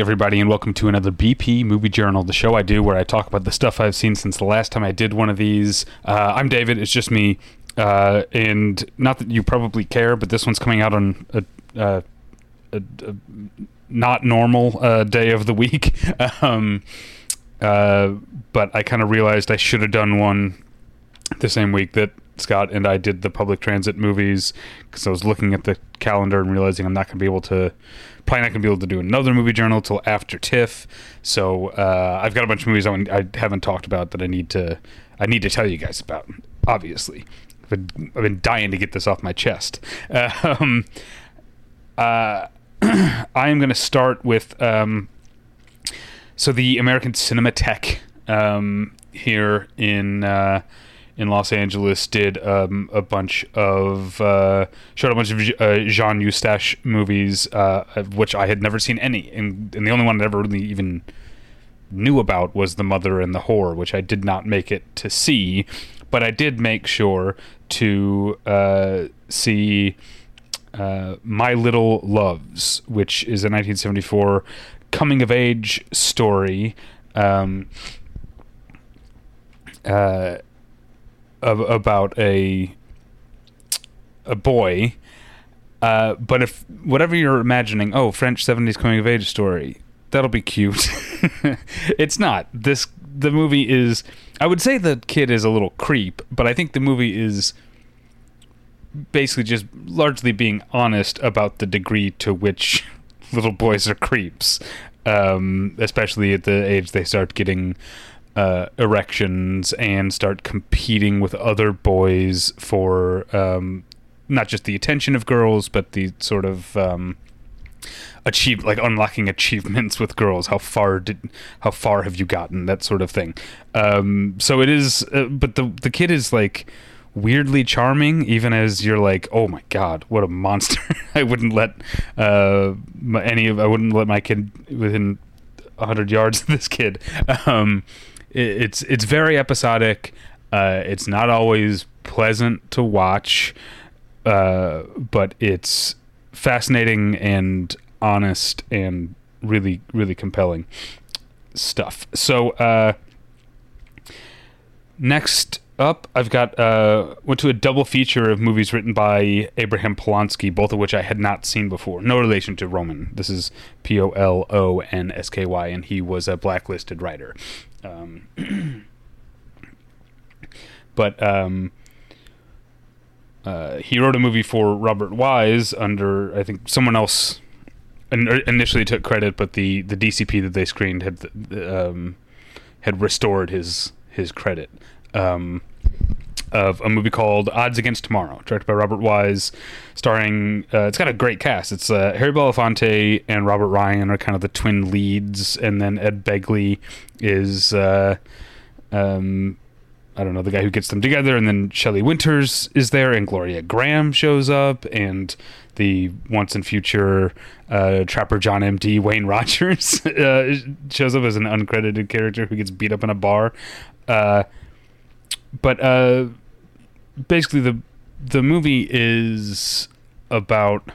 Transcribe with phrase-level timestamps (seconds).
[0.00, 3.26] Everybody, and welcome to another BP Movie Journal, the show I do where I talk
[3.26, 5.84] about the stuff I've seen since the last time I did one of these.
[6.06, 7.38] Uh, I'm David, it's just me.
[7.76, 11.44] Uh, and not that you probably care, but this one's coming out on a,
[11.78, 12.00] uh,
[12.72, 13.14] a, a
[13.90, 15.94] not normal uh, day of the week.
[16.42, 16.82] um,
[17.60, 18.14] uh,
[18.54, 20.64] but I kind of realized I should have done one
[21.40, 24.52] the same week that Scott and I did the public transit movies
[24.90, 27.40] because I was looking at the calendar and realizing I'm not going to be able
[27.42, 27.72] to,
[28.26, 30.86] probably not going to be able to do another movie journal till after TIFF.
[31.22, 34.26] So uh, I've got a bunch of movies I, I haven't talked about that I
[34.26, 34.78] need to,
[35.18, 36.28] I need to tell you guys about.
[36.66, 37.24] Obviously,
[37.64, 39.80] I've been, I've been dying to get this off my chest.
[40.42, 40.84] Um,
[41.98, 42.46] uh,
[42.82, 45.08] I am going to start with um,
[46.40, 50.62] so the American Cinematheque um, here in uh,
[51.20, 56.22] in Los Angeles did um, a bunch of uh, showed a bunch of uh, Jean
[56.22, 60.24] Eustache movies, uh, which I had never seen any, and, and the only one I
[60.24, 61.02] ever really even
[61.90, 65.10] knew about was The Mother and the Whore, which I did not make it to
[65.10, 65.66] see,
[66.10, 67.36] but I did make sure
[67.68, 69.96] to uh, see
[70.72, 74.42] uh, My Little Loves, which is a 1974
[74.90, 76.74] coming of age story.
[77.14, 77.68] Um,
[79.84, 80.38] uh,
[81.42, 82.74] about a
[84.26, 84.94] a boy.
[85.82, 89.78] Uh, but if whatever you're imagining, oh, French '70s coming of age story,
[90.10, 90.88] that'll be cute.
[91.98, 92.46] it's not.
[92.52, 92.86] This
[93.18, 94.04] the movie is.
[94.40, 97.52] I would say the kid is a little creep, but I think the movie is
[99.12, 102.84] basically just largely being honest about the degree to which
[103.32, 104.58] little boys are creeps,
[105.06, 107.76] um, especially at the age they start getting
[108.36, 113.84] uh, erections and start competing with other boys for um,
[114.28, 117.16] not just the attention of girls, but the sort of um,
[118.24, 120.46] achieve like unlocking achievements with girls.
[120.48, 121.18] How far did
[121.60, 122.66] how far have you gotten?
[122.66, 123.34] That sort of thing.
[123.74, 126.70] Um, so it is, uh, but the the kid is like
[127.14, 130.80] weirdly charming even as you're like oh my god what a monster
[131.16, 131.74] i wouldn't let
[132.16, 132.72] uh
[133.20, 135.18] any of i wouldn't let my kid within
[135.74, 137.00] 100 yards of this kid
[137.46, 137.82] um
[138.30, 140.14] it's it's very episodic.
[140.52, 143.54] Uh, it's not always pleasant to watch,
[144.26, 145.94] uh, but it's
[146.32, 150.66] fascinating and honest and really really compelling
[151.54, 152.06] stuff.
[152.14, 152.94] So uh,
[154.98, 159.96] next up, I've got uh, went to a double feature of movies written by Abraham
[159.96, 162.02] Polonsky, both of which I had not seen before.
[162.02, 163.10] No relation to Roman.
[163.14, 163.50] This is
[163.82, 167.34] P O L O N S K Y, and he was a blacklisted writer.
[167.84, 168.86] Um,
[170.94, 171.72] but um,
[173.44, 177.40] uh, he wrote a movie for Robert Wise under I think someone else
[178.12, 182.16] initially took credit, but the, the DCP that they screened had um,
[182.80, 184.70] had restored his his credit.
[185.14, 185.62] Um,
[186.52, 189.52] of a movie called Odds Against Tomorrow, directed by Robert Wise,
[189.94, 190.64] starring.
[190.72, 191.72] Uh, it's got a great cast.
[191.72, 195.98] It's uh, Harry Belafonte and Robert Ryan are kind of the twin leads, and then
[195.98, 196.78] Ed Begley
[197.20, 197.72] is.
[197.72, 198.16] Uh,
[198.92, 199.56] um,
[200.16, 203.12] I don't know the guy who gets them together, and then Shelley Winters is there,
[203.12, 205.34] and Gloria Grahame shows up, and
[205.76, 207.32] the once and future
[207.70, 208.98] uh, Trapper John M.D.
[208.98, 210.54] Wayne Rogers uh,
[210.90, 213.54] shows up as an uncredited character who gets beat up in a bar.
[215.62, 216.26] But uh,
[217.28, 217.78] basically the
[218.22, 219.88] the movie is
[220.30, 220.90] about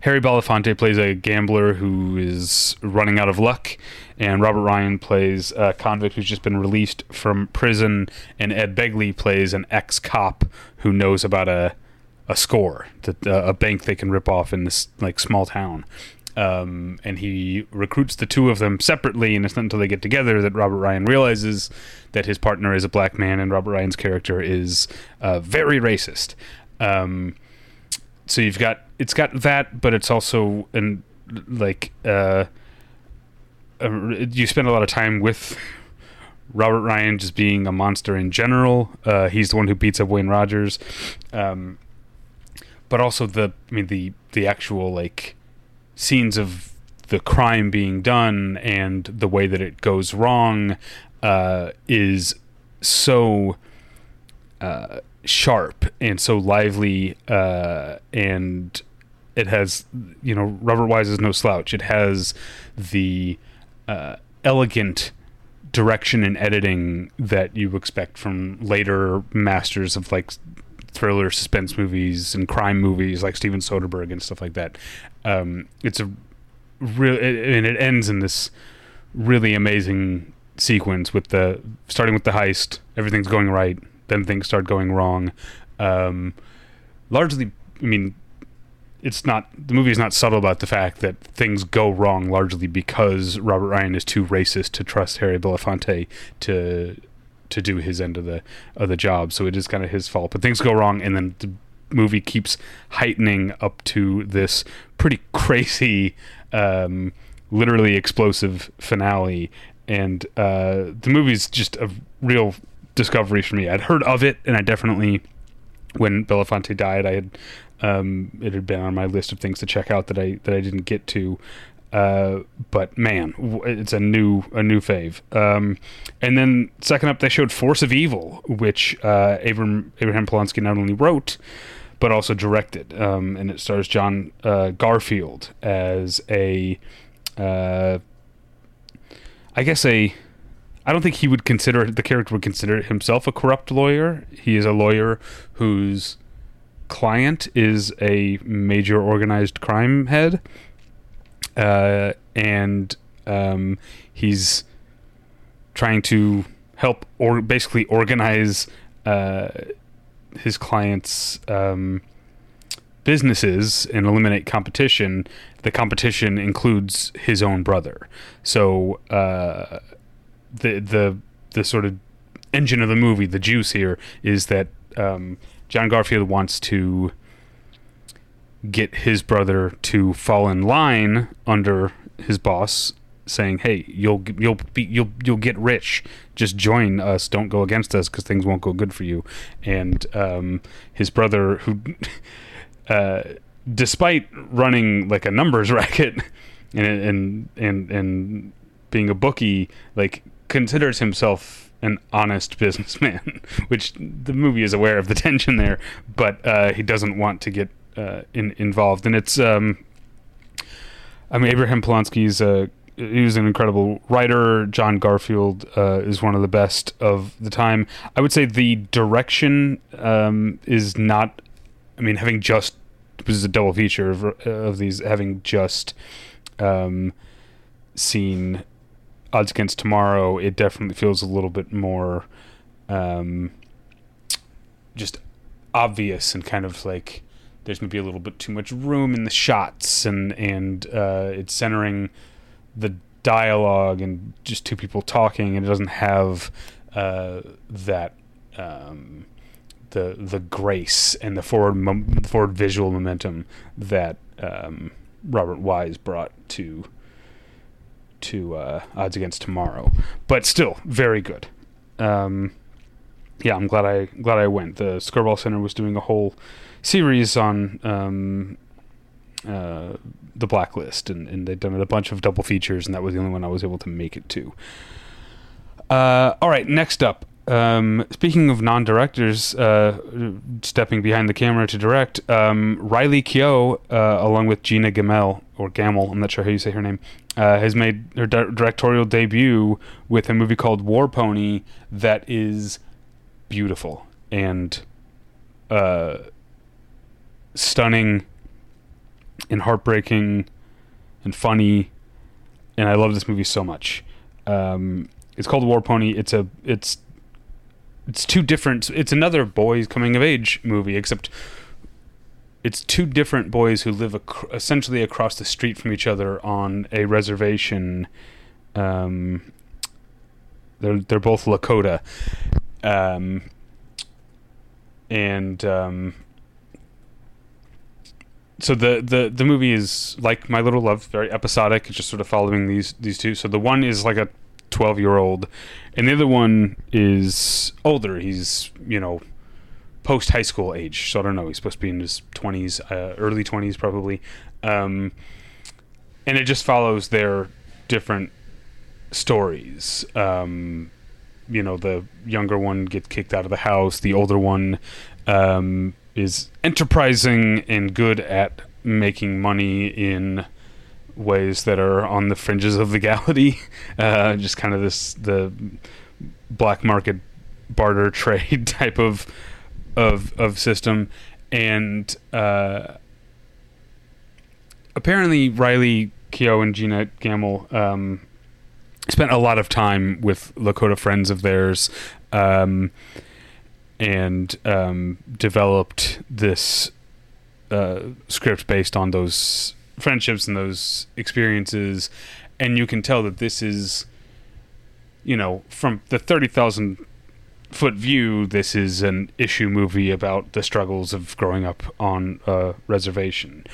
[0.00, 3.78] Harry Belafonte plays a gambler who is running out of luck,
[4.18, 9.16] and Robert Ryan plays a convict who's just been released from prison, and Ed Begley
[9.16, 10.44] plays an ex cop
[10.78, 11.74] who knows about a
[12.28, 15.84] a score, that, uh, a bank they can rip off in this like small town.
[16.36, 20.00] Um, and he recruits the two of them separately, and it's not until they get
[20.00, 21.68] together that Robert Ryan realizes
[22.12, 24.88] that his partner is a black man, and Robert Ryan's character is
[25.20, 26.34] uh, very racist.
[26.80, 27.34] Um,
[28.26, 31.02] so you've got it's got that, but it's also and
[31.48, 32.44] like uh,
[33.80, 35.56] you spend a lot of time with
[36.54, 38.90] Robert Ryan just being a monster in general.
[39.04, 40.78] Uh, he's the one who beats up Wayne Rogers,
[41.32, 41.78] um,
[42.88, 45.34] but also the I mean the the actual like
[45.94, 46.72] scenes of
[47.08, 50.76] the crime being done and the way that it goes wrong
[51.22, 52.34] uh, is
[52.80, 53.56] so
[54.60, 58.82] uh, sharp and so lively, uh, and
[59.36, 59.84] it has
[60.22, 61.72] you know Robert Wise is no slouch.
[61.74, 62.34] It has
[62.76, 63.38] the
[63.88, 65.12] uh, elegant
[65.72, 70.32] direction and editing that you expect from later masters of like
[70.92, 74.76] thriller suspense movies and crime movies like Steven Soderbergh and stuff like that.
[75.24, 76.10] Um, it's a
[76.80, 78.50] real, and it ends in this
[79.14, 82.78] really amazing sequence with the starting with the heist.
[82.96, 83.78] Everything's going right,
[84.08, 85.32] then things start going wrong.
[85.78, 86.34] Um,
[87.10, 87.50] largely,
[87.80, 88.14] I mean,
[89.02, 92.66] it's not the movie is not subtle about the fact that things go wrong largely
[92.66, 96.06] because Robert Ryan is too racist to trust Harry Belafonte
[96.40, 97.00] to
[97.52, 98.42] to do his end of the
[98.76, 99.32] of the job.
[99.32, 100.32] So it is kind of his fault.
[100.32, 101.50] But things go wrong, and then the
[101.90, 102.56] movie keeps
[102.90, 104.64] heightening up to this
[104.98, 106.16] pretty crazy,
[106.52, 107.12] um,
[107.50, 109.50] literally explosive finale.
[109.88, 111.90] And uh, the movie's just a
[112.20, 112.54] real
[112.94, 113.68] discovery for me.
[113.68, 115.22] I'd heard of it, and I definitely
[115.96, 117.38] when Belafonte died, I had
[117.80, 120.54] um, it had been on my list of things to check out that I that
[120.54, 121.38] I didn't get to.
[121.92, 122.40] Uh,
[122.70, 123.34] but man,
[123.66, 125.20] it's a new a new fave.
[125.36, 125.76] Um,
[126.20, 130.78] and then second up, they showed Force of Evil, which uh, Abraham Abraham Polonsky not
[130.78, 131.36] only wrote
[132.02, 136.76] but also directed, um, and it stars John uh, Garfield as a,
[137.38, 138.00] uh,
[139.54, 140.12] I guess a.
[140.84, 144.26] I don't think he would consider the character would consider himself a corrupt lawyer.
[144.32, 145.20] He is a lawyer
[145.52, 146.16] whose
[146.88, 150.40] client is a major organized crime head
[151.56, 152.96] uh, and
[153.26, 153.78] um,
[154.12, 154.64] he's
[155.74, 156.44] trying to
[156.76, 158.66] help or basically organize
[159.06, 159.48] uh,
[160.38, 162.02] his clients' um,
[163.04, 165.26] businesses and eliminate competition.
[165.62, 168.08] The competition includes his own brother.
[168.42, 169.78] So uh,
[170.52, 171.16] the the
[171.50, 171.98] the sort of
[172.52, 175.38] engine of the movie, the juice here, is that um,
[175.68, 177.12] John Garfield wants to
[178.70, 182.92] get his brother to fall in line under his boss
[183.26, 186.04] saying hey you'll you'll be you'll you'll get rich.
[186.34, 187.28] Just join us.
[187.28, 189.24] Don't go against us because things won't go good for you.
[189.64, 190.60] And um,
[190.92, 191.80] his brother who
[192.88, 193.22] uh,
[193.72, 196.14] despite running like a numbers racket
[196.74, 198.52] and and and and
[198.90, 205.08] being a bookie like considers himself an honest businessman which the movie is aware of
[205.08, 205.78] the tension there
[206.14, 209.38] but uh, he doesn't want to get uh, in, involved, and it's.
[209.38, 209.84] Um,
[211.30, 212.66] I mean, Abraham Polonsky's uh,
[212.96, 214.66] he was an incredible writer.
[214.66, 217.86] John Garfield uh, is one of the best of the time.
[218.16, 221.40] I would say the direction um, is not.
[221.98, 222.76] I mean, having just
[223.24, 225.94] this is a double feature of, of these, having just
[226.58, 227.12] um,
[227.94, 228.64] seen
[229.32, 232.24] Odds Against Tomorrow, it definitely feels a little bit more
[232.88, 233.50] um,
[234.96, 235.18] just
[235.74, 237.22] obvious and kind of like
[237.64, 241.52] there's maybe a little bit too much room in the shots and and uh, it's
[241.52, 242.10] centering
[242.76, 246.50] the dialogue and just two people talking and it doesn't have
[246.94, 248.14] uh, that
[248.56, 249.26] um,
[249.90, 254.90] the the grace and the forward forward visual momentum that um,
[255.24, 256.84] Robert Wise brought to
[258.22, 259.90] to uh, Odds Against Tomorrow,
[260.28, 261.48] but still very good.
[261.98, 262.52] Um,
[263.42, 264.76] yeah, I'm glad I glad I went.
[264.76, 266.34] The Skirball Center was doing a whole
[266.82, 268.58] series on um,
[269.46, 269.94] uh,
[270.34, 273.20] the Blacklist, and, and they'd done a bunch of double features, and that was the
[273.20, 274.52] only one I was able to make it to.
[275.88, 277.26] Uh, all right, next up.
[277.48, 279.98] Um, speaking of non-directors uh,
[280.62, 285.68] stepping behind the camera to direct, um, Riley Keough, uh, along with Gina Gammell or
[285.68, 287.00] Gammell, I'm not sure how you say her name,
[287.36, 289.78] uh, has made her di- directorial debut
[290.08, 292.78] with a movie called War Pony that is
[293.48, 294.80] beautiful and
[295.68, 296.18] uh,
[297.54, 298.24] stunning
[299.50, 300.46] and heartbreaking
[301.24, 301.90] and funny,
[302.76, 304.04] and I love this movie so much.
[304.46, 306.12] Um, it's called War Pony.
[306.12, 306.98] It's a it's
[308.06, 308.90] it's two different.
[308.90, 311.30] It's another boys coming of age movie, except
[312.64, 316.86] it's two different boys who live ac- essentially across the street from each other on
[316.92, 318.06] a reservation.
[318.74, 319.52] Um,
[320.80, 322.00] they're they're both Lakota,
[322.82, 323.42] um,
[325.08, 326.14] and um,
[328.62, 331.88] so the, the the movie is like My Little Love, very episodic.
[331.88, 333.34] It's just sort of following these these two.
[333.34, 334.28] So the one is like a
[334.70, 335.48] twelve year old,
[335.96, 338.20] and the other one is older.
[338.20, 339.20] He's you know
[340.04, 341.10] post high school age.
[341.10, 341.48] So I don't know.
[341.48, 344.22] He's supposed to be in his twenties, uh, early twenties probably,
[344.62, 345.10] um,
[346.24, 347.48] and it just follows their
[347.88, 348.30] different
[349.10, 350.04] stories.
[350.14, 350.92] Um,
[351.48, 353.98] you know, the younger one gets kicked out of the house.
[353.98, 354.78] The older one
[355.26, 360.44] um, is enterprising and good at making money in
[361.16, 363.58] ways that are on the fringes of legality.
[363.98, 365.52] Uh, just kind of this the
[366.50, 367.16] black market
[367.68, 369.26] barter trade type of
[369.96, 371.10] of of system,
[371.52, 372.94] and uh,
[374.96, 378.20] apparently Riley Keough and Gina Gamble um,
[379.08, 381.90] spent a lot of time with Lakota friends of theirs,
[382.32, 382.90] um,
[384.02, 386.90] and um, developed this
[387.70, 392.10] uh, script based on those friendships and those experiences,
[392.58, 394.06] and you can tell that this is,
[395.22, 396.98] you know, from the thirty thousand
[397.70, 402.74] foot view, this is an issue movie about the struggles of growing up on a
[402.88, 403.64] reservation.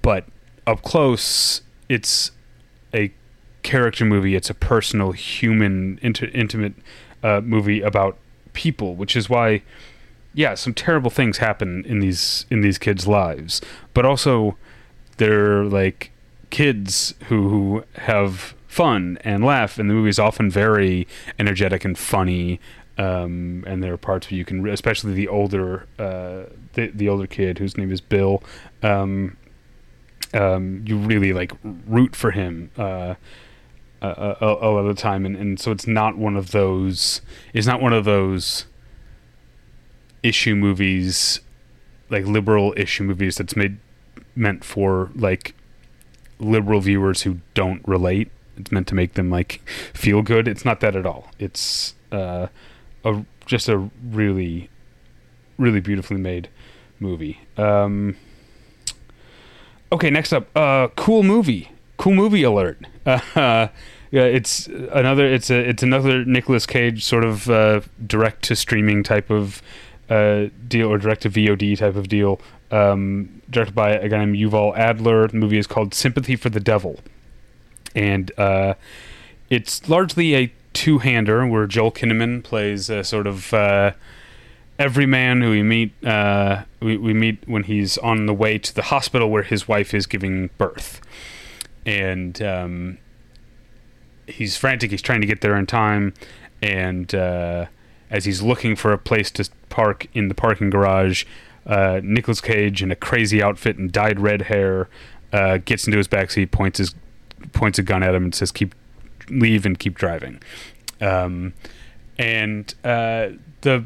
[0.00, 0.26] But
[0.64, 2.30] up close, it's
[2.94, 3.12] a
[3.64, 4.36] character movie.
[4.36, 6.74] It's a personal, human, inter- intimate
[7.24, 8.16] uh, movie about
[8.56, 9.62] people, which is why,
[10.34, 13.60] yeah, some terrible things happen in these in these kids' lives,
[13.94, 14.56] but also
[15.18, 16.10] they're like
[16.50, 21.06] kids who, who have fun and laugh, and the movie is often very
[21.38, 22.58] energetic and funny.
[22.98, 27.26] Um, and there are parts where you can, especially the older, uh, the the older
[27.26, 28.42] kid whose name is Bill.
[28.82, 29.36] Um,
[30.32, 31.52] um, you really like
[31.86, 33.14] root for him uh,
[34.02, 37.20] a, a, lot of the time, and, and so it's not one of those.
[37.52, 38.66] It's not one of those
[40.22, 41.40] issue movies,
[42.10, 43.78] like liberal issue movies that's made
[44.34, 45.54] meant for like
[46.38, 48.30] liberal viewers who don't relate.
[48.56, 49.60] It's meant to make them like
[49.92, 50.48] feel good.
[50.48, 51.30] It's not that at all.
[51.38, 52.48] It's uh,
[53.04, 54.68] a just a really,
[55.58, 56.48] really beautifully made
[56.98, 57.40] movie.
[57.56, 58.16] Um,
[59.92, 61.70] okay, next up, uh, cool movie,
[62.06, 62.78] cool movie alert.
[63.36, 63.68] Uh,
[64.10, 65.26] yeah, it's another.
[65.26, 69.62] It's a it's another Nicolas Cage sort of uh, direct to streaming type of
[70.08, 72.40] uh, deal or direct to VOD type of deal.
[72.70, 75.28] Um, directed by a guy named Yuval Adler.
[75.28, 77.00] The movie is called Sympathy for the Devil,
[77.94, 78.74] and uh,
[79.50, 83.92] it's largely a two-hander where Joel Kinnaman plays a sort of uh,
[84.78, 88.82] everyman who we meet uh, we, we meet when he's on the way to the
[88.82, 91.00] hospital where his wife is giving birth,
[91.86, 92.98] and um,
[94.26, 94.90] he's frantic.
[94.90, 96.12] He's trying to get there in time,
[96.60, 97.66] and uh,
[98.10, 101.24] as he's looking for a place to park in the parking garage,
[101.64, 104.88] uh, Nicolas Cage in a crazy outfit and dyed red hair
[105.32, 106.94] uh, gets into his backseat, points his
[107.52, 108.74] points a gun at him, and says, "Keep
[109.30, 110.40] leave and keep driving."
[111.00, 111.54] Um,
[112.18, 113.84] and uh, the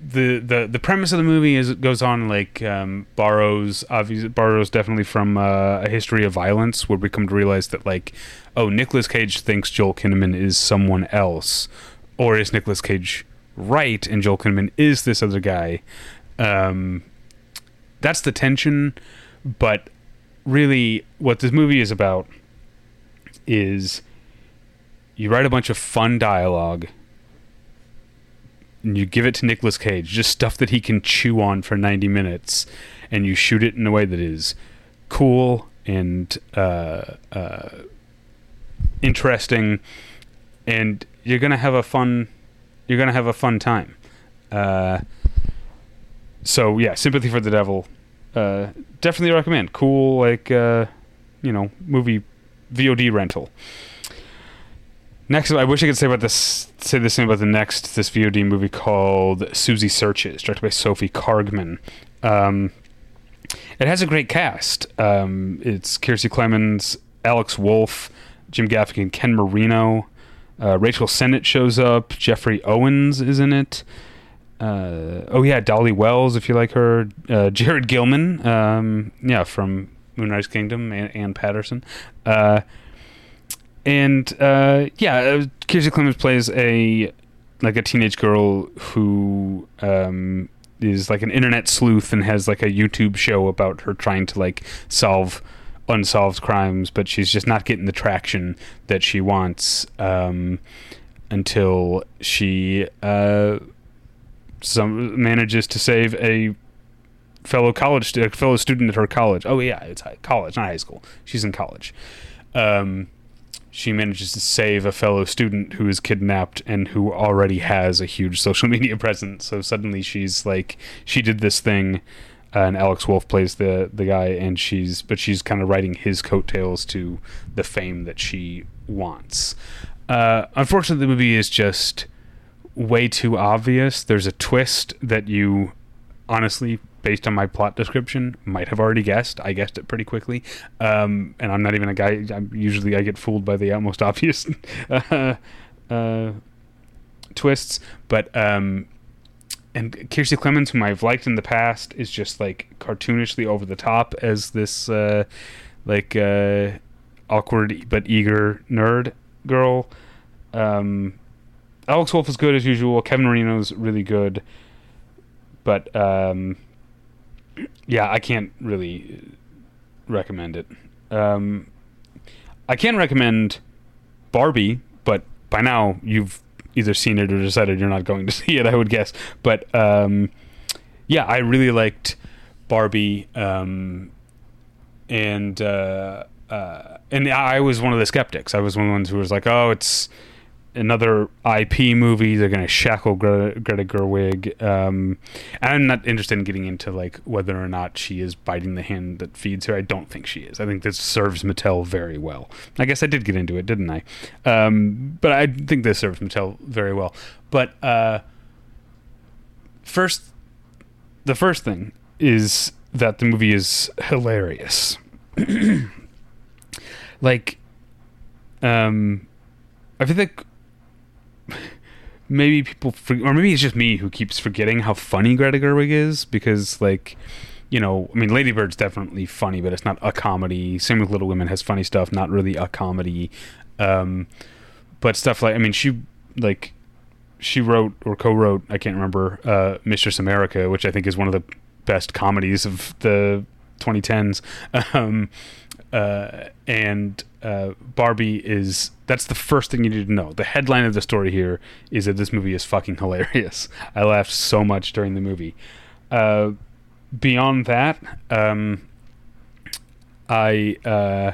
[0.00, 4.28] the the the premise of the movie is it goes on like um, borrows obviously
[4.28, 8.12] borrows definitely from uh, a history of violence where we come to realize that like
[8.56, 11.68] oh Nicolas Cage thinks Joel Kinnaman is someone else.
[12.16, 13.24] Or is Nicolas Cage
[13.56, 15.82] right and Joel Kinnaman is this other guy?
[16.38, 17.02] Um,
[18.00, 18.94] that's the tension.
[19.44, 19.90] But
[20.44, 22.26] really what this movie is about
[23.46, 24.02] is
[25.16, 26.86] you write a bunch of fun dialogue
[28.82, 31.76] and you give it to Nicolas Cage, just stuff that he can chew on for
[31.76, 32.66] 90 minutes,
[33.10, 34.54] and you shoot it in a way that is
[35.08, 37.68] cool and uh, uh,
[39.02, 39.80] interesting,
[40.66, 42.28] and you're gonna have a fun,
[42.86, 43.96] you're gonna have a fun time.
[44.52, 45.00] Uh,
[46.44, 47.86] so yeah, sympathy for the devil,
[48.34, 48.68] uh,
[49.00, 49.72] definitely recommend.
[49.72, 50.86] Cool, like uh,
[51.42, 52.22] you know, movie
[52.72, 53.50] VOD rental.
[55.30, 58.08] Next, I wish I could say about this, say the same about the next this
[58.08, 61.78] VOD movie called Susie Searches, directed by Sophie Kargman.
[62.22, 62.72] Um,
[63.78, 64.86] it has a great cast.
[64.98, 68.10] Um, it's Kiersey Clemons, Alex Wolff,
[68.50, 70.06] Jim Gaffigan, Ken Marino,
[70.60, 72.10] uh, Rachel Sennott shows up.
[72.10, 73.84] Jeffrey Owens is in it.
[74.60, 77.08] Uh, oh yeah, Dolly Wells, if you like her.
[77.28, 81.84] Uh, Jared Gilman, um, yeah, from Moonrise Kingdom, and Ann Patterson.
[83.84, 87.12] And uh, yeah, uh, Kiersey Clemons plays a
[87.62, 90.48] like a teenage girl who um,
[90.80, 94.38] is like an internet sleuth and has like a YouTube show about her trying to
[94.38, 95.42] like solve
[95.88, 98.56] unsolved crimes, but she's just not getting the traction
[98.88, 100.58] that she wants um,
[101.30, 103.58] until she uh,
[104.60, 106.54] some manages to save a
[107.44, 109.46] fellow college a fellow student at her college.
[109.46, 111.02] Oh yeah, it's college, not high school.
[111.24, 111.94] She's in college.
[112.54, 113.08] Um,
[113.78, 118.06] she manages to save a fellow student who is kidnapped and who already has a
[118.06, 119.44] huge social media presence.
[119.44, 122.00] So suddenly she's like, she did this thing,
[122.56, 125.94] uh, and Alex Wolff plays the the guy, and she's but she's kind of riding
[125.94, 127.20] his coattails to
[127.54, 129.54] the fame that she wants.
[130.08, 132.06] Uh, unfortunately, the movie is just
[132.74, 134.02] way too obvious.
[134.02, 135.70] There's a twist that you
[136.28, 139.40] honestly based on my plot description, might have already guessed.
[139.40, 140.44] I guessed it pretty quickly,
[140.78, 142.22] um, and I'm not even a guy.
[142.30, 144.46] I'm, usually, I get fooled by the most obvious
[144.90, 145.36] uh,
[145.88, 146.32] uh,
[147.34, 147.80] twists.
[148.08, 148.88] But um,
[149.74, 153.74] and Kiersey Clemons, whom I've liked in the past, is just like cartoonishly over the
[153.74, 155.24] top as this uh,
[155.86, 156.72] like uh,
[157.30, 159.14] awkward but eager nerd
[159.46, 159.88] girl.
[160.52, 161.18] Um,
[161.88, 163.00] Alex Wolff is good as usual.
[163.00, 164.42] Kevin Marino's really good,
[165.64, 166.58] but um,
[167.86, 169.22] yeah, I can't really
[170.08, 170.66] recommend it.
[171.10, 171.68] Um,
[172.68, 173.58] I can recommend
[174.32, 176.40] Barbie, but by now you've
[176.74, 178.66] either seen it or decided you're not going to see it.
[178.66, 179.12] I would guess,
[179.42, 180.30] but um,
[181.06, 182.16] yeah, I really liked
[182.68, 184.10] Barbie, um,
[185.08, 188.54] and uh, uh, and I was one of the skeptics.
[188.54, 190.08] I was one of the ones who was like, "Oh, it's
[190.78, 192.36] another IP movie.
[192.36, 195.18] They're going to shackle Gre- Greta Gerwig." Um,
[195.60, 199.18] I'm not interested in getting into like whether or not she is biting the hand
[199.18, 199.74] that feeds her.
[199.74, 200.60] I don't think she is.
[200.60, 202.48] I think this serves Mattel very well.
[202.78, 204.02] I guess I did get into it, didn't I?
[204.44, 207.14] Um, but I think this serves Mattel very well.
[207.50, 208.20] But uh,
[209.82, 210.22] first,
[211.24, 214.98] the first thing is that the movie is hilarious.
[217.20, 217.58] like,
[218.62, 219.26] um,
[220.00, 220.44] I like
[222.28, 226.24] maybe people, or maybe it's just me who keeps forgetting how funny Greta Gerwig is
[226.24, 227.16] because, like,
[227.70, 230.78] you know, I mean, Lady Bird's definitely funny, but it's not a comedy.
[230.78, 233.30] Same with Little Women has funny stuff, not really a comedy.
[233.78, 234.26] Um,
[235.00, 236.00] but stuff like, I mean, she
[236.36, 236.72] like
[237.38, 241.28] she wrote or co-wrote, I can't remember, uh, Mistress America, which I think is one
[241.28, 241.42] of the
[241.84, 243.44] best comedies of the
[243.80, 244.40] 2010s.
[244.94, 245.28] Um,
[245.92, 250.32] uh, and uh, Barbie is that's the first thing you need to know.
[250.32, 253.68] The headline of the story here is that this movie is fucking hilarious.
[253.94, 255.54] I laughed so much during the movie.
[256.10, 256.52] Uh,
[257.18, 257.98] beyond that,
[258.30, 258.86] um,
[260.28, 261.32] I uh,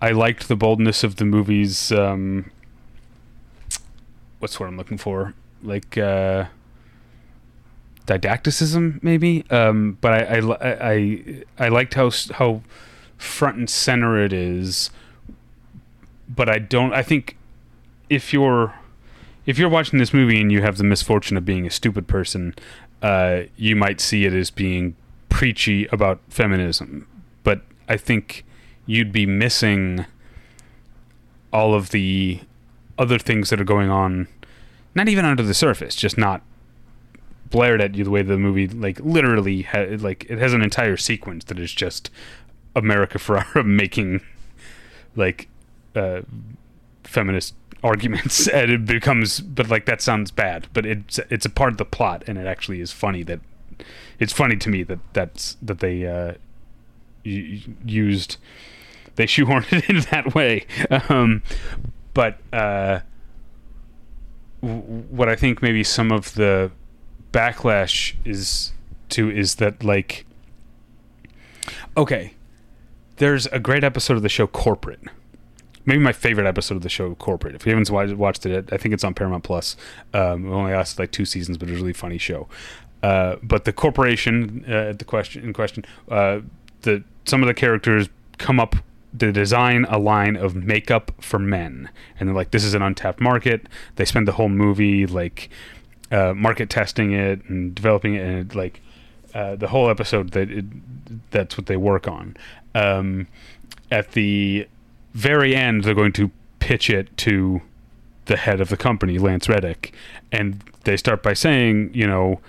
[0.00, 2.50] I liked the boldness of the movie's um,
[4.38, 6.46] what's what I'm looking for, like uh,
[8.08, 9.44] didacticism, maybe.
[9.50, 12.62] Um, but I, I, I, I liked how how
[13.16, 14.90] front and center it is.
[16.28, 16.92] But I don't.
[16.92, 17.36] I think
[18.10, 18.74] if you're
[19.46, 22.54] if you're watching this movie and you have the misfortune of being a stupid person,
[23.02, 24.96] uh, you might see it as being
[25.28, 27.06] preachy about feminism.
[27.44, 28.44] But I think
[28.86, 30.06] you'd be missing
[31.52, 32.40] all of the
[32.98, 34.28] other things that are going on,
[34.94, 36.42] not even under the surface, just not
[37.50, 40.96] blared at you the way the movie like literally ha- like it has an entire
[40.96, 42.10] sequence that is just
[42.76, 44.20] America Ferrera making
[45.16, 45.48] like
[45.94, 46.22] uh,
[47.04, 51.72] feminist arguments and it becomes but like that sounds bad but it's it's a part
[51.72, 53.40] of the plot and it actually is funny that
[54.18, 56.34] it's funny to me that that's that they uh,
[57.24, 58.36] used
[59.18, 60.64] they shoehorned it in that way.
[61.08, 61.42] Um,
[62.14, 63.00] but uh,
[64.60, 66.70] what I think maybe some of the
[67.32, 68.72] backlash is
[69.10, 70.26] to is that like
[71.96, 72.34] okay
[73.16, 75.00] there's a great episode of the show corporate.
[75.84, 77.54] Maybe my favorite episode of the show corporate.
[77.54, 79.76] If you haven't watched it i think it's on paramount plus.
[80.14, 82.48] Um, it only lasted like two seasons but it was a really funny show.
[83.02, 86.40] Uh, but the corporation uh, the question in question uh,
[86.82, 88.76] the some of the characters come up
[89.18, 91.88] to design a line of makeup for men.
[92.18, 93.66] And they're like this is an untapped market.
[93.96, 95.50] They spend the whole movie like
[96.10, 98.80] uh, market testing it and developing it, and like
[99.34, 100.64] uh, the whole episode that it,
[101.30, 102.36] that's what they work on.
[102.74, 103.26] Um,
[103.90, 104.68] at the
[105.14, 107.62] very end, they're going to pitch it to
[108.26, 109.92] the head of the company, Lance Reddick,
[110.30, 112.40] and they start by saying, you know,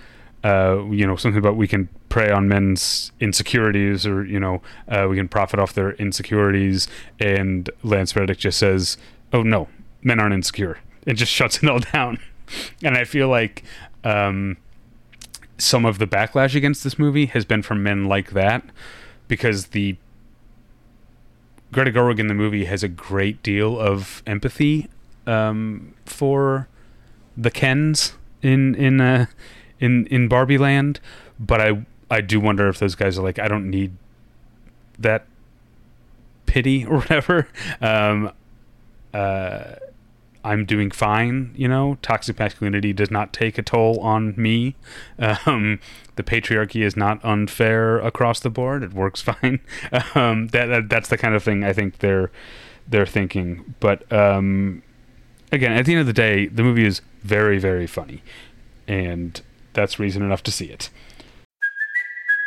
[0.43, 5.07] uh, you know, something about we can prey on men's insecurities, or you know, uh,
[5.09, 6.87] we can profit off their insecurities.
[7.19, 8.97] And Lance Reddick just says,
[9.33, 9.67] "Oh no,
[10.01, 12.19] men aren't insecure," and just shuts it all down.
[12.83, 13.63] And I feel like
[14.03, 14.57] um,
[15.57, 18.63] some of the backlash against this movie has been from men like that
[19.27, 19.97] because the
[21.71, 24.89] Greta Gerwig in the movie has a great deal of empathy
[25.27, 26.67] um, for
[27.37, 29.27] the Kens in in uh,
[29.79, 30.99] in in Barbie Land,
[31.39, 33.91] but I I do wonder if those guys are like I don't need
[34.97, 35.25] that
[36.45, 37.47] pity or whatever.
[37.81, 38.31] Um,
[39.13, 39.75] uh,
[40.43, 41.53] I'm doing fine.
[41.55, 44.75] You know, toxic masculinity does not take a toll on me.
[45.45, 45.79] Um,
[46.15, 48.83] the patriarchy is not unfair across the board.
[48.83, 49.59] It works fine.
[50.15, 52.31] Um, that, that, that's the kind of thing I think they're
[52.87, 53.75] they're thinking.
[53.79, 54.81] But um,
[55.51, 58.23] again, at the end of the day, the movie is very very funny,
[58.87, 59.41] and
[59.73, 60.89] that's reason enough to see it.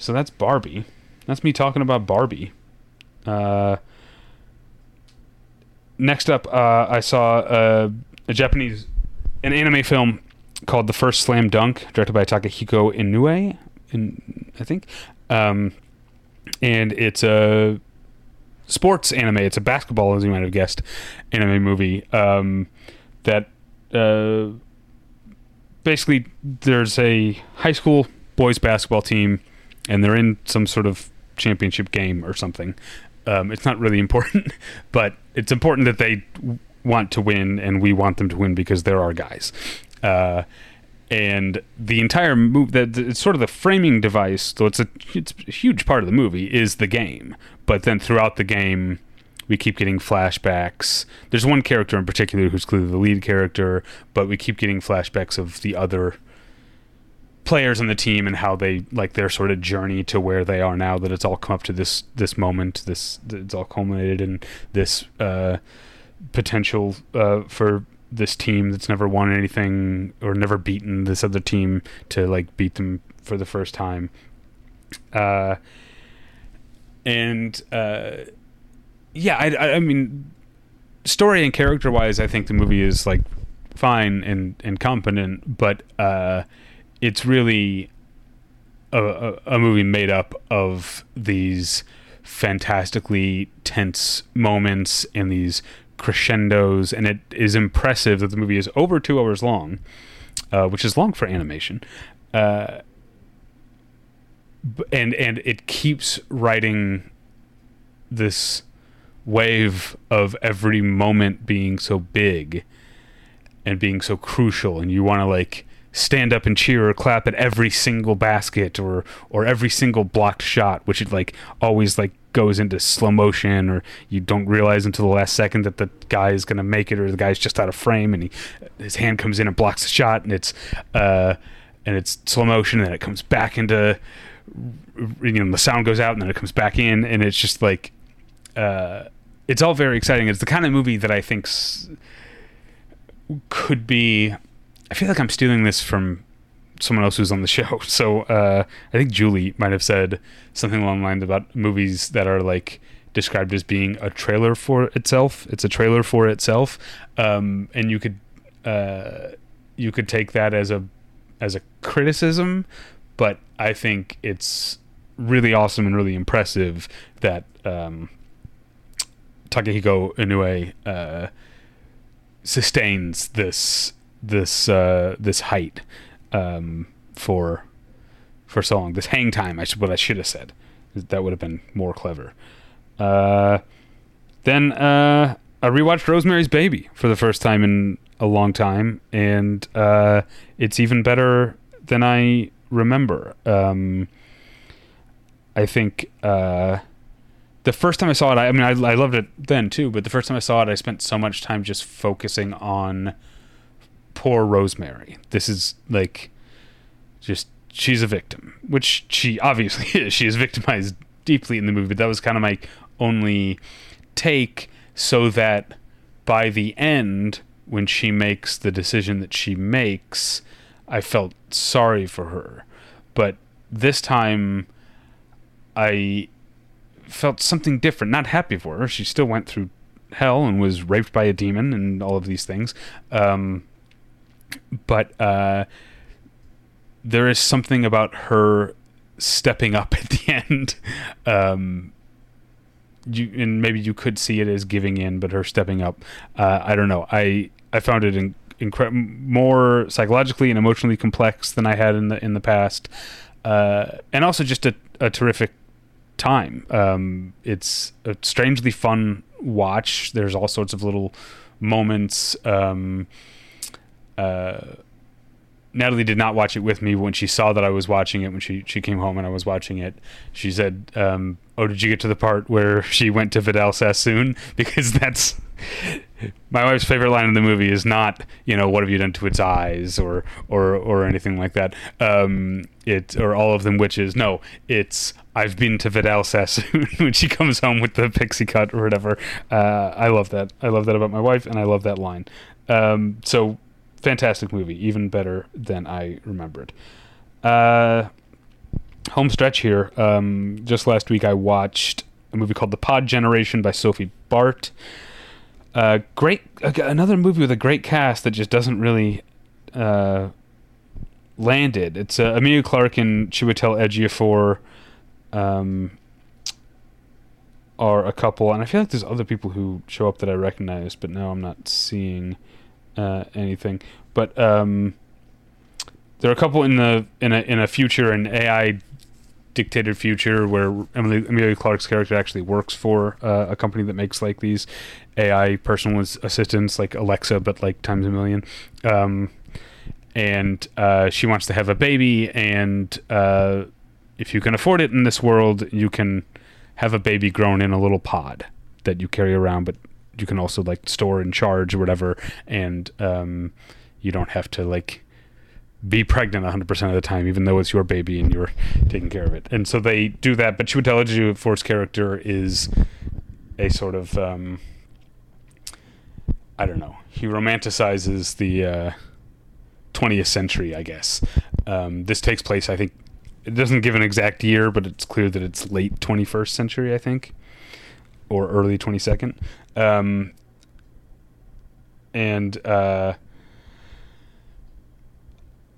[0.00, 0.86] So that's Barbie.
[1.26, 2.52] That's me talking about Barbie.
[3.26, 3.76] Uh,
[5.98, 7.90] next up, uh, I saw uh,
[8.26, 8.86] a Japanese,
[9.44, 10.20] an anime film
[10.66, 13.58] called The First Slam Dunk, directed by Takehiko Inoue,
[13.90, 14.86] in, I think.
[15.28, 15.72] Um,
[16.62, 17.78] and it's a
[18.66, 19.36] sports anime.
[19.36, 20.80] It's a basketball, as you might have guessed,
[21.30, 22.68] anime movie um,
[23.24, 23.50] that
[23.92, 24.48] uh,
[25.84, 29.40] basically there's a high school boys basketball team
[29.90, 32.74] and they're in some sort of championship game or something.
[33.26, 34.52] Um, it's not really important,
[34.92, 36.24] but it's important that they
[36.84, 39.52] want to win, and we want them to win because they're our guys.
[40.02, 40.44] Uh,
[41.10, 44.54] and the entire movie, that it's sort of the framing device.
[44.56, 47.98] So it's a it's a huge part of the movie is the game, but then
[47.98, 49.00] throughout the game,
[49.48, 51.04] we keep getting flashbacks.
[51.30, 53.82] There's one character in particular who's clearly the lead character,
[54.14, 56.14] but we keep getting flashbacks of the other
[57.44, 60.60] players on the team and how they like their sort of journey to where they
[60.60, 64.20] are now that it's all come up to this this moment this it's all culminated
[64.20, 64.40] in
[64.72, 65.56] this uh,
[66.32, 71.82] potential uh, for this team that's never won anything or never beaten this other team
[72.08, 74.10] to like beat them for the first time.
[75.12, 75.54] Uh,
[77.06, 78.12] and uh,
[79.14, 80.30] yeah I, I, mean
[81.04, 83.22] story and character wise I think the movie is like
[83.74, 86.42] fine and and competent but uh
[87.00, 87.90] it's really
[88.92, 91.84] a, a, a movie made up of these
[92.22, 95.62] fantastically tense moments and these
[95.96, 99.78] crescendos, and it is impressive that the movie is over two hours long,
[100.52, 101.82] uh, which is long for animation.
[102.32, 102.80] Uh,
[104.92, 107.10] and and it keeps writing
[108.10, 108.62] this
[109.24, 112.64] wave of every moment being so big
[113.64, 117.26] and being so crucial, and you want to like stand up and cheer or clap
[117.26, 122.12] at every single basket or or every single blocked shot which it like always like
[122.32, 126.30] goes into slow motion or you don't realize until the last second that the guy
[126.30, 128.30] is going to make it or the guy's just out of frame and he
[128.78, 130.54] his hand comes in and blocks the shot and it's
[130.94, 131.34] uh
[131.84, 133.98] and it's slow motion and then it comes back into
[135.22, 137.62] you know the sound goes out and then it comes back in and it's just
[137.62, 137.92] like
[138.56, 139.04] uh
[139.48, 140.28] it's all very exciting.
[140.28, 141.48] It's the kind of movie that i think
[143.48, 144.34] could be
[144.90, 146.24] I feel like I'm stealing this from
[146.80, 147.78] someone else who's on the show.
[147.82, 150.20] So uh, I think Julie might have said
[150.54, 152.80] something along the lines about movies that are like
[153.12, 155.46] described as being a trailer for itself.
[155.50, 156.78] It's a trailer for itself,
[157.18, 158.18] um, and you could
[158.64, 159.32] uh,
[159.76, 160.84] you could take that as a
[161.40, 162.66] as a criticism,
[163.16, 164.78] but I think it's
[165.16, 166.88] really awesome and really impressive
[167.20, 168.08] that um,
[169.50, 171.28] Takehiko Inoue uh,
[172.42, 175.80] sustains this this uh, this height
[176.32, 177.64] um, for
[178.46, 178.92] for so long.
[178.94, 180.52] This hang time, I should what I should have said.
[180.94, 182.32] That would have been more clever.
[182.98, 183.58] Uh,
[184.44, 189.66] then uh, I rewatched Rosemary's Baby for the first time in a long time, and
[189.74, 190.22] uh,
[190.58, 193.34] it's even better than I remember.
[193.46, 194.08] Um,
[195.56, 196.78] I think uh,
[197.64, 199.90] the first time I saw it, I, I mean, I, I loved it then too,
[199.90, 203.14] but the first time I saw it, I spent so much time just focusing on
[204.14, 205.18] poor Rosemary.
[205.30, 206.30] This is like
[207.20, 210.12] just she's a victim, which she obviously is.
[210.12, 210.94] She is victimized
[211.24, 212.58] deeply in the movie, but that was kind of my
[212.98, 213.58] only
[214.14, 215.74] take so that
[216.24, 220.42] by the end when she makes the decision that she makes,
[220.88, 222.64] I felt sorry for her.
[223.14, 223.36] But
[223.70, 224.66] this time
[225.76, 226.28] I
[227.04, 228.88] felt something different, not happy for her.
[228.88, 229.70] She still went through
[230.12, 232.74] hell and was raped by a demon and all of these things.
[233.12, 233.64] Um,
[234.86, 235.64] but uh,
[237.04, 238.74] there is something about her
[239.18, 240.76] stepping up at the end.
[241.26, 241.92] Um,
[243.06, 246.04] you and maybe you could see it as giving in, but her stepping up.
[246.36, 247.06] Uh, I don't know.
[247.10, 252.08] I I found it in, incre- more psychologically and emotionally complex than I had in
[252.08, 252.88] the in the past,
[253.44, 255.50] uh, and also just a, a terrific
[256.18, 256.66] time.
[256.70, 260.12] Um, it's a strangely fun watch.
[260.12, 261.14] There's all sorts of little
[261.58, 262.36] moments.
[262.44, 263.06] Um,
[264.20, 264.76] uh,
[265.72, 266.94] Natalie did not watch it with me.
[266.94, 269.30] When she saw that I was watching it, when she she came home and I
[269.30, 269.94] was watching it,
[270.32, 273.72] she said, um, "Oh, did you get to the part where she went to Vidal
[273.72, 275.40] Sassoon?" Because that's
[276.50, 279.12] my wife's favorite line in the movie is not, you know, what have you done
[279.14, 281.74] to its eyes or or or anything like that.
[282.00, 284.16] Um, it or all of them witches.
[284.16, 288.74] No, it's I've been to Vidal Sassoon when she comes home with the pixie cut
[288.74, 289.16] or whatever.
[289.50, 290.52] Uh, I love that.
[290.60, 292.26] I love that about my wife, and I love that line.
[292.68, 293.58] Um, so
[294.00, 296.72] fantastic movie, even better than I remembered.
[297.42, 298.08] Uh,
[299.10, 299.90] home stretch here.
[299.96, 304.72] Um, just last week, I watched a movie called The Pod Generation by Sophie Barthes.
[305.74, 309.22] Uh, great, another movie with a great cast that just doesn't really
[309.72, 310.30] uh,
[311.38, 311.96] landed.
[311.96, 314.58] It's uh, Emilia Clarke and Chiwetel Ejiofor
[315.32, 315.92] um,
[317.78, 320.34] are a couple, and I feel like there's other people who show up that I
[320.34, 322.36] recognize, but now I'm not seeing
[322.96, 323.80] uh, anything.
[324.14, 324.94] But um,
[326.20, 328.80] there are a couple in the in a in a future an AI
[329.54, 334.22] dictated future where Emily, Emilia Clarke's character actually works for uh, a company that makes
[334.22, 334.66] like these
[335.16, 338.44] AI personal assistants like Alexa, but like times a million.
[338.84, 339.30] Um,
[340.14, 343.64] and uh, she wants to have a baby, and uh,
[344.18, 346.24] if you can afford it in this world, you can
[346.76, 348.46] have a baby grown in a little pod
[348.84, 349.76] that you carry around, but
[350.18, 353.52] you can also like store and charge or whatever, and um,
[354.00, 355.02] you don't have to like
[355.86, 358.50] be pregnant 100% of the time, even though it's your baby and you're
[358.88, 359.48] taking care of it.
[359.50, 362.68] And so they do that, but Chiwetel Ejiofor's character is
[363.58, 364.60] a sort of, um,
[366.58, 368.90] I don't know, he romanticizes the uh,
[369.94, 371.22] 20th century, I guess.
[371.66, 372.92] Um, this takes place, I think,
[373.44, 376.98] it doesn't give an exact year, but it's clear that it's late 21st century, I
[376.98, 377.34] think,
[378.28, 379.34] or early 22nd.
[379.76, 380.32] Um,
[382.12, 383.14] and uh,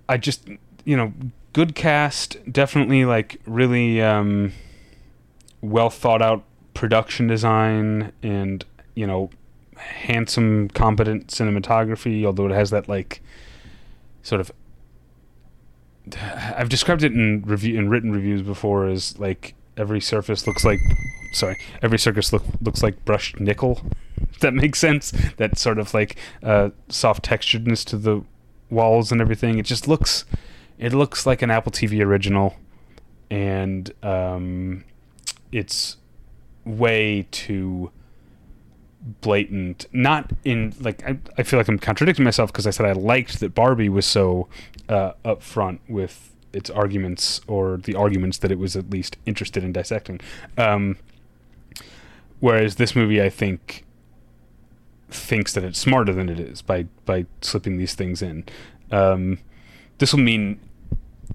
[0.08, 0.48] I just,
[0.84, 1.12] you know,
[1.52, 4.52] good cast, definitely like really um,
[5.60, 9.30] well thought out production design, and you know,
[9.76, 12.24] handsome, competent cinematography.
[12.24, 13.22] Although it has that like
[14.22, 14.52] sort of
[16.56, 20.80] I've described it in review in written reviews before as like every surface looks like
[21.32, 23.82] sorry every circus look, looks like brushed nickel.
[24.30, 25.12] If that makes sense.
[25.36, 28.22] That sort of like uh, soft texturedness to the
[28.70, 29.58] walls and everything.
[29.58, 30.24] It just looks
[30.78, 32.56] it looks like an apple tv original.
[33.30, 34.84] And um,
[35.50, 35.96] it's
[36.64, 37.90] way too
[39.20, 39.86] blatant.
[39.92, 43.40] Not in like I, I feel like i'm contradicting myself because i said i liked
[43.40, 44.48] that barbie was so
[44.88, 49.72] uh, upfront with its arguments or the arguments that it was at least interested in
[49.72, 50.20] dissecting.
[50.58, 50.98] Um,
[52.42, 53.84] whereas this movie i think
[55.08, 58.44] thinks that it's smarter than it is by by slipping these things in
[58.90, 59.38] um,
[59.98, 60.58] this will mean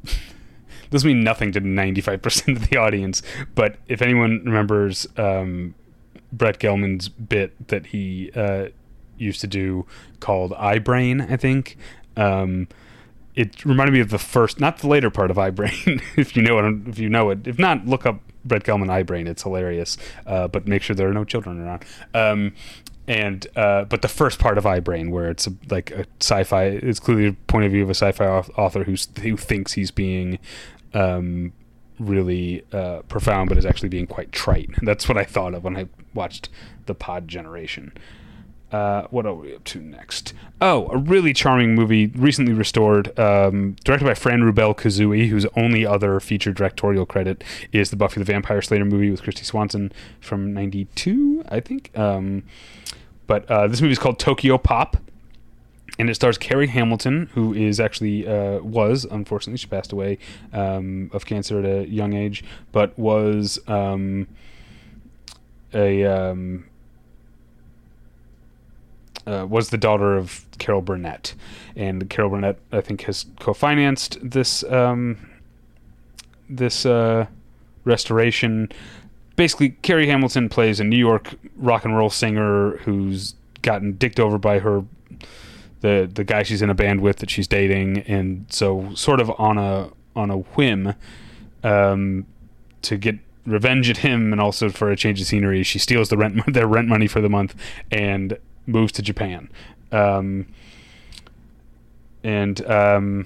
[0.89, 3.21] this will mean nothing to 95% of the audience
[3.55, 5.75] but if anyone remembers um,
[6.31, 8.67] Brett Gelman's bit that he uh,
[9.17, 9.85] used to do
[10.19, 11.77] called iBrain, I think.
[12.15, 12.67] Um,
[13.35, 16.59] it reminded me of the first, not the later part of iBrain, if you know
[16.59, 16.87] it.
[16.87, 19.27] If you know it, if not, look up Brett Gelman iBrain.
[19.27, 21.86] It's hilarious, uh, but make sure there are no children around.
[22.13, 22.53] Um,
[23.07, 26.99] and uh, but the first part of iBrain, where it's a, like a sci-fi, it's
[26.99, 30.39] clearly a point of view of a sci-fi author who's, who thinks he's being
[30.93, 31.53] um,
[31.99, 34.69] really uh, profound, but is actually being quite trite.
[34.81, 36.49] That's what I thought of when I watched
[36.86, 37.93] The Pod Generation.
[38.71, 40.34] Uh, what are we up to next?
[40.60, 45.86] Oh, a really charming movie, recently restored, um, directed by Fran Rubel Kuzui, whose only
[45.86, 50.53] other feature directorial credit is the Buffy the Vampire Slayer movie with Kristy Swanson from
[50.53, 51.97] '92, I think.
[51.97, 52.43] Um,
[53.25, 54.97] but uh, this movie is called Tokyo Pop
[55.99, 60.17] and it stars Carrie Hamilton, who is actually uh, was unfortunately she passed away
[60.53, 64.27] um, of cancer at a young age, but was um,
[65.73, 66.65] a um,
[69.27, 71.35] uh, was the daughter of Carol Burnett,
[71.75, 75.17] and Carol Burnett I think has co-financed this um,
[76.49, 77.27] this uh,
[77.83, 78.69] restoration.
[79.35, 84.37] Basically, Carrie Hamilton plays a New York rock and roll singer who's gotten dicked over
[84.37, 84.83] by her
[85.81, 89.29] the the guy she's in a band with that she's dating, and so sort of
[89.39, 90.93] on a on a whim,
[91.63, 92.25] um,
[92.81, 96.17] to get revenge at him and also for a change of scenery, she steals the
[96.17, 97.55] rent their rent money for the month.
[97.91, 98.37] And
[98.67, 99.49] moves to Japan.
[99.91, 100.47] Um,
[102.23, 103.25] and um,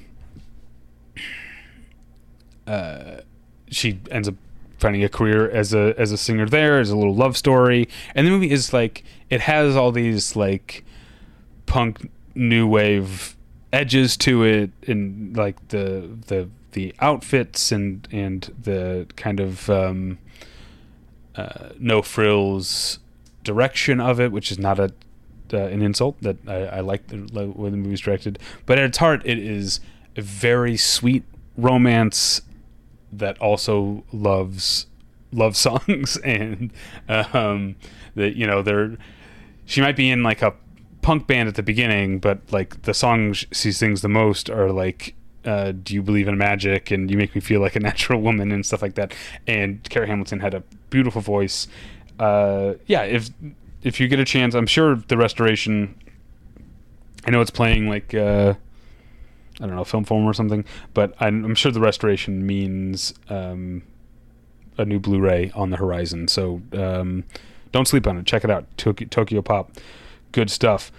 [2.65, 3.21] uh,
[3.69, 4.35] she ends up
[4.77, 8.25] finding a career as a as a singer there as a little love story and
[8.25, 10.83] the movie is like it has all these like
[11.67, 13.35] punk new wave
[13.73, 20.17] edges to it, and like the the the outfits and and the kind of um,
[21.35, 22.99] uh, no frills
[23.43, 24.93] direction of it, which is not a
[25.53, 26.21] uh, an insult.
[26.21, 29.79] That I, I like the way the movie's directed, but at its heart, it is
[30.15, 31.23] a very sweet
[31.57, 32.41] romance
[33.11, 34.87] that also loves
[35.31, 36.71] love songs and
[37.07, 37.75] um,
[38.15, 38.97] that you know they're
[39.65, 40.53] she might be in like a
[41.01, 45.15] punk band at the beginning, but like the songs she sings the most are like
[45.45, 48.51] uh, "Do You Believe in Magic" and "You Make Me Feel Like a Natural Woman"
[48.51, 49.13] and stuff like that.
[49.47, 51.67] And Carrie Hamilton had a beautiful voice.
[52.19, 53.29] Uh, yeah, if
[53.83, 55.95] if you get a chance, I'm sure the restoration.
[57.25, 58.55] I know it's playing like uh,
[59.59, 63.83] I don't know Film Forum or something, but I'm, I'm sure the restoration means um,
[64.77, 66.27] a new Blu-ray on the horizon.
[66.27, 67.25] So um,
[67.71, 68.25] don't sleep on it.
[68.25, 68.65] Check it out.
[68.77, 69.71] Tokyo, Tokyo Pop,
[70.31, 70.91] good stuff.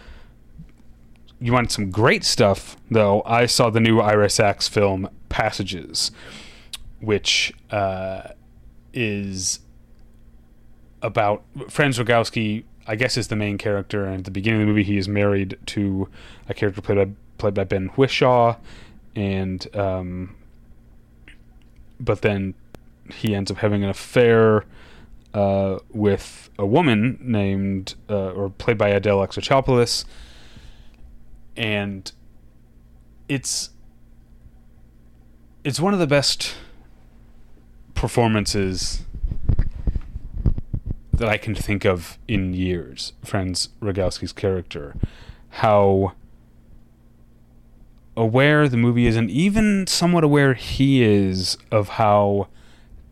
[1.40, 3.22] You want some great stuff though?
[3.26, 6.12] I saw the new Ira Sachs film Passages,
[7.00, 8.28] which uh,
[8.92, 9.58] is
[11.02, 12.62] about Franz Rogowski.
[12.86, 15.08] I guess is the main character, and at the beginning of the movie, he is
[15.08, 16.08] married to
[16.48, 18.56] a character played by played by Ben Whishaw,
[19.14, 20.34] and um,
[22.00, 22.54] but then
[23.12, 24.64] he ends up having an affair
[25.34, 30.04] uh, with a woman named uh, or played by Adele Exarchopoulos,
[31.56, 32.12] and
[33.28, 33.70] it's
[35.64, 36.54] it's one of the best
[37.94, 39.04] performances
[41.22, 43.12] that I can think of in years.
[43.24, 44.96] Franz Rogowski's character,
[45.50, 46.14] how
[48.16, 52.48] aware the movie is, and even somewhat aware he is of how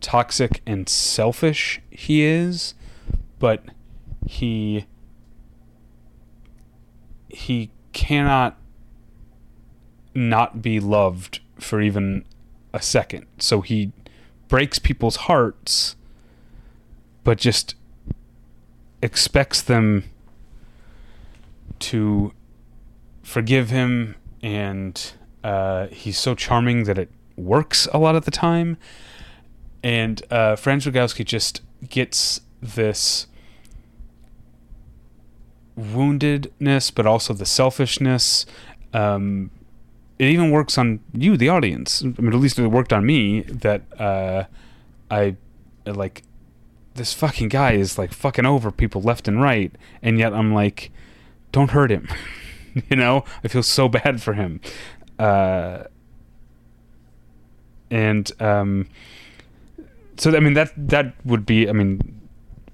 [0.00, 2.74] toxic and selfish he is,
[3.38, 3.62] but
[4.26, 4.86] he
[7.28, 8.58] he cannot
[10.16, 12.24] not be loved for even
[12.74, 13.26] a second.
[13.38, 13.92] So he
[14.48, 15.94] breaks people's hearts
[17.22, 17.74] but just
[19.02, 20.04] expects them
[21.78, 22.32] to
[23.22, 25.12] forgive him and
[25.44, 28.76] uh, he's so charming that it works a lot of the time
[29.82, 33.26] and uh, Franz Rogowski just gets this
[35.78, 38.46] woundedness, but also the selfishness.
[38.92, 39.50] Um,
[40.18, 42.02] it even works on you, the audience.
[42.02, 43.40] I mean, at least it worked on me.
[43.42, 44.44] That uh,
[45.10, 45.36] I
[45.86, 46.22] like
[46.94, 49.72] this fucking guy is like fucking over people left and right,
[50.02, 50.90] and yet I'm like,
[51.52, 52.08] don't hurt him.
[52.90, 54.60] you know, I feel so bad for him.
[55.18, 55.84] Uh,
[57.90, 58.88] and um,
[60.16, 62.20] so I mean that that would be I mean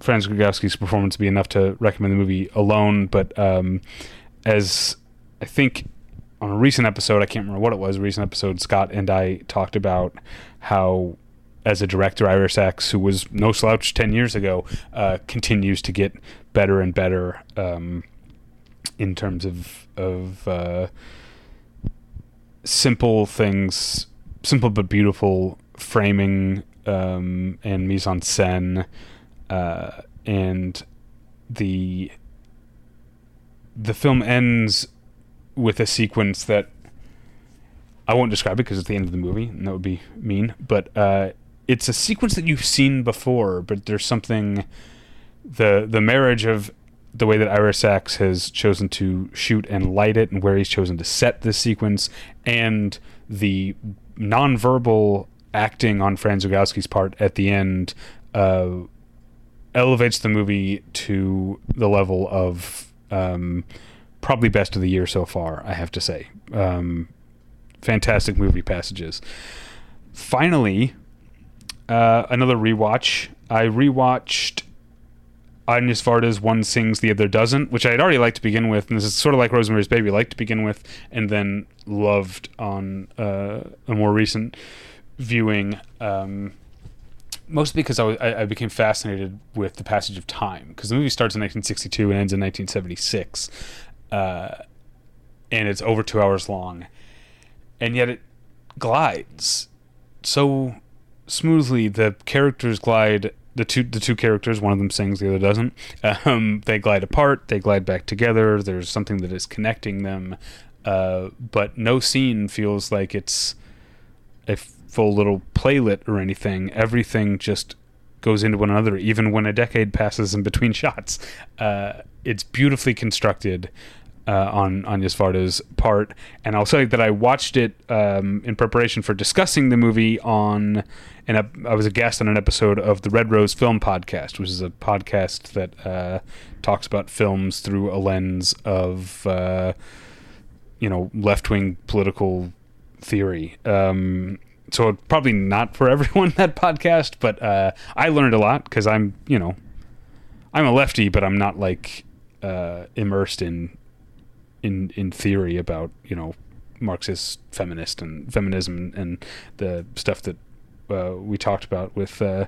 [0.01, 3.81] Franz Rogowski's performance would be enough to recommend the movie alone, but um,
[4.45, 4.97] as
[5.41, 5.89] I think
[6.41, 9.09] on a recent episode, I can't remember what it was, a recent episode, Scott and
[9.09, 10.15] I talked about
[10.59, 11.17] how
[11.67, 15.93] as a director, Ira Sachs, who was no slouch 10 years ago, uh, continues to
[15.93, 16.15] get
[16.53, 18.05] better and better um,
[18.99, 20.87] in terms of, of uh,
[22.63, 24.07] simple things,
[24.45, 28.87] simple but beautiful framing um, and mise en scène,
[29.51, 30.85] uh, and
[31.51, 32.11] the
[33.79, 34.89] the film ends
[35.55, 36.71] with a sequence that
[38.09, 40.01] I won't describe it because it's the end of the movie, and that would be
[40.17, 40.55] mean.
[40.59, 41.33] But uh,
[41.69, 44.65] it's a sequence that you've seen before, but there's something
[45.45, 46.71] the the marriage of
[47.15, 50.69] the way that Ira Sachs has chosen to shoot and light it, and where he's
[50.69, 52.11] chosen to set this sequence,
[52.45, 52.99] and
[53.29, 53.75] the
[54.17, 57.95] nonverbal acting on Franz Rogowski's part at the end
[58.35, 58.69] uh,
[59.75, 63.65] elevates the movie to the level of um,
[64.21, 65.63] probably best of the year so far.
[65.65, 67.09] I have to say, um,
[67.81, 69.23] fantastic movie passages.
[70.13, 70.95] Finally,
[71.89, 73.29] uh, another rewatch.
[73.49, 74.63] I rewatched
[75.69, 78.89] Agnes Varda's One Sings, the Other Doesn't, which I had already liked to begin with.
[78.89, 82.49] And this is sort of like Rosemary's Baby, liked to begin with, and then loved
[82.59, 84.57] on uh, a more recent
[85.19, 86.53] viewing, um,
[87.49, 90.69] mostly because I, I, became fascinated with the passage of time.
[90.69, 93.51] Because the movie starts in 1962 and ends in 1976,
[94.13, 94.63] uh,
[95.51, 96.87] and it's over two hours long,
[97.81, 98.21] and yet it
[98.79, 99.69] glides
[100.23, 100.75] so
[101.27, 101.89] smoothly.
[101.89, 103.33] The characters glide.
[103.55, 105.73] The two the two characters, one of them sings, the other doesn't.
[106.25, 107.49] Um, they glide apart.
[107.49, 108.63] They glide back together.
[108.63, 110.37] There's something that is connecting them,
[110.85, 113.55] uh, but no scene feels like it's
[114.47, 116.71] a full little playlet or anything.
[116.73, 117.77] Everything just
[118.21, 121.19] goes into one another, even when a decade passes in between shots.
[121.59, 123.71] Uh, it's beautifully constructed.
[124.29, 126.13] Uh, on Agnes Varda's part,
[126.45, 130.83] and I'll say that I watched it um, in preparation for discussing the movie on,
[131.29, 134.49] and I was a guest on an episode of the Red Rose Film Podcast, which
[134.49, 136.19] is a podcast that uh,
[136.61, 139.75] talks about films through a lens of, uh,
[140.81, 142.53] you know, left wing political
[143.01, 143.57] theory.
[143.65, 144.41] Um,
[144.73, 149.15] so probably not for everyone that podcast, but uh, I learned a lot because I'm,
[149.27, 149.55] you know,
[150.53, 152.05] I'm a lefty, but I'm not like
[152.43, 153.77] uh, immersed in
[154.63, 156.35] in in theory about you know
[156.81, 159.25] Marxist feminist and feminism and
[159.57, 160.37] the stuff that
[160.91, 162.47] uh, we talked about with uh,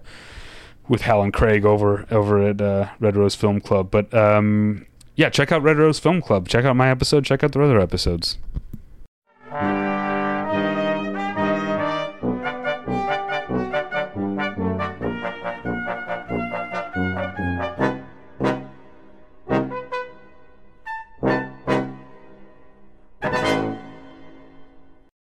[0.88, 3.90] with Hal and Craig over over at uh, Red Rose Film Club.
[3.90, 4.86] But um,
[5.16, 6.48] yeah, check out Red Rose Film Club.
[6.48, 7.24] Check out my episode.
[7.24, 8.38] Check out the other episodes.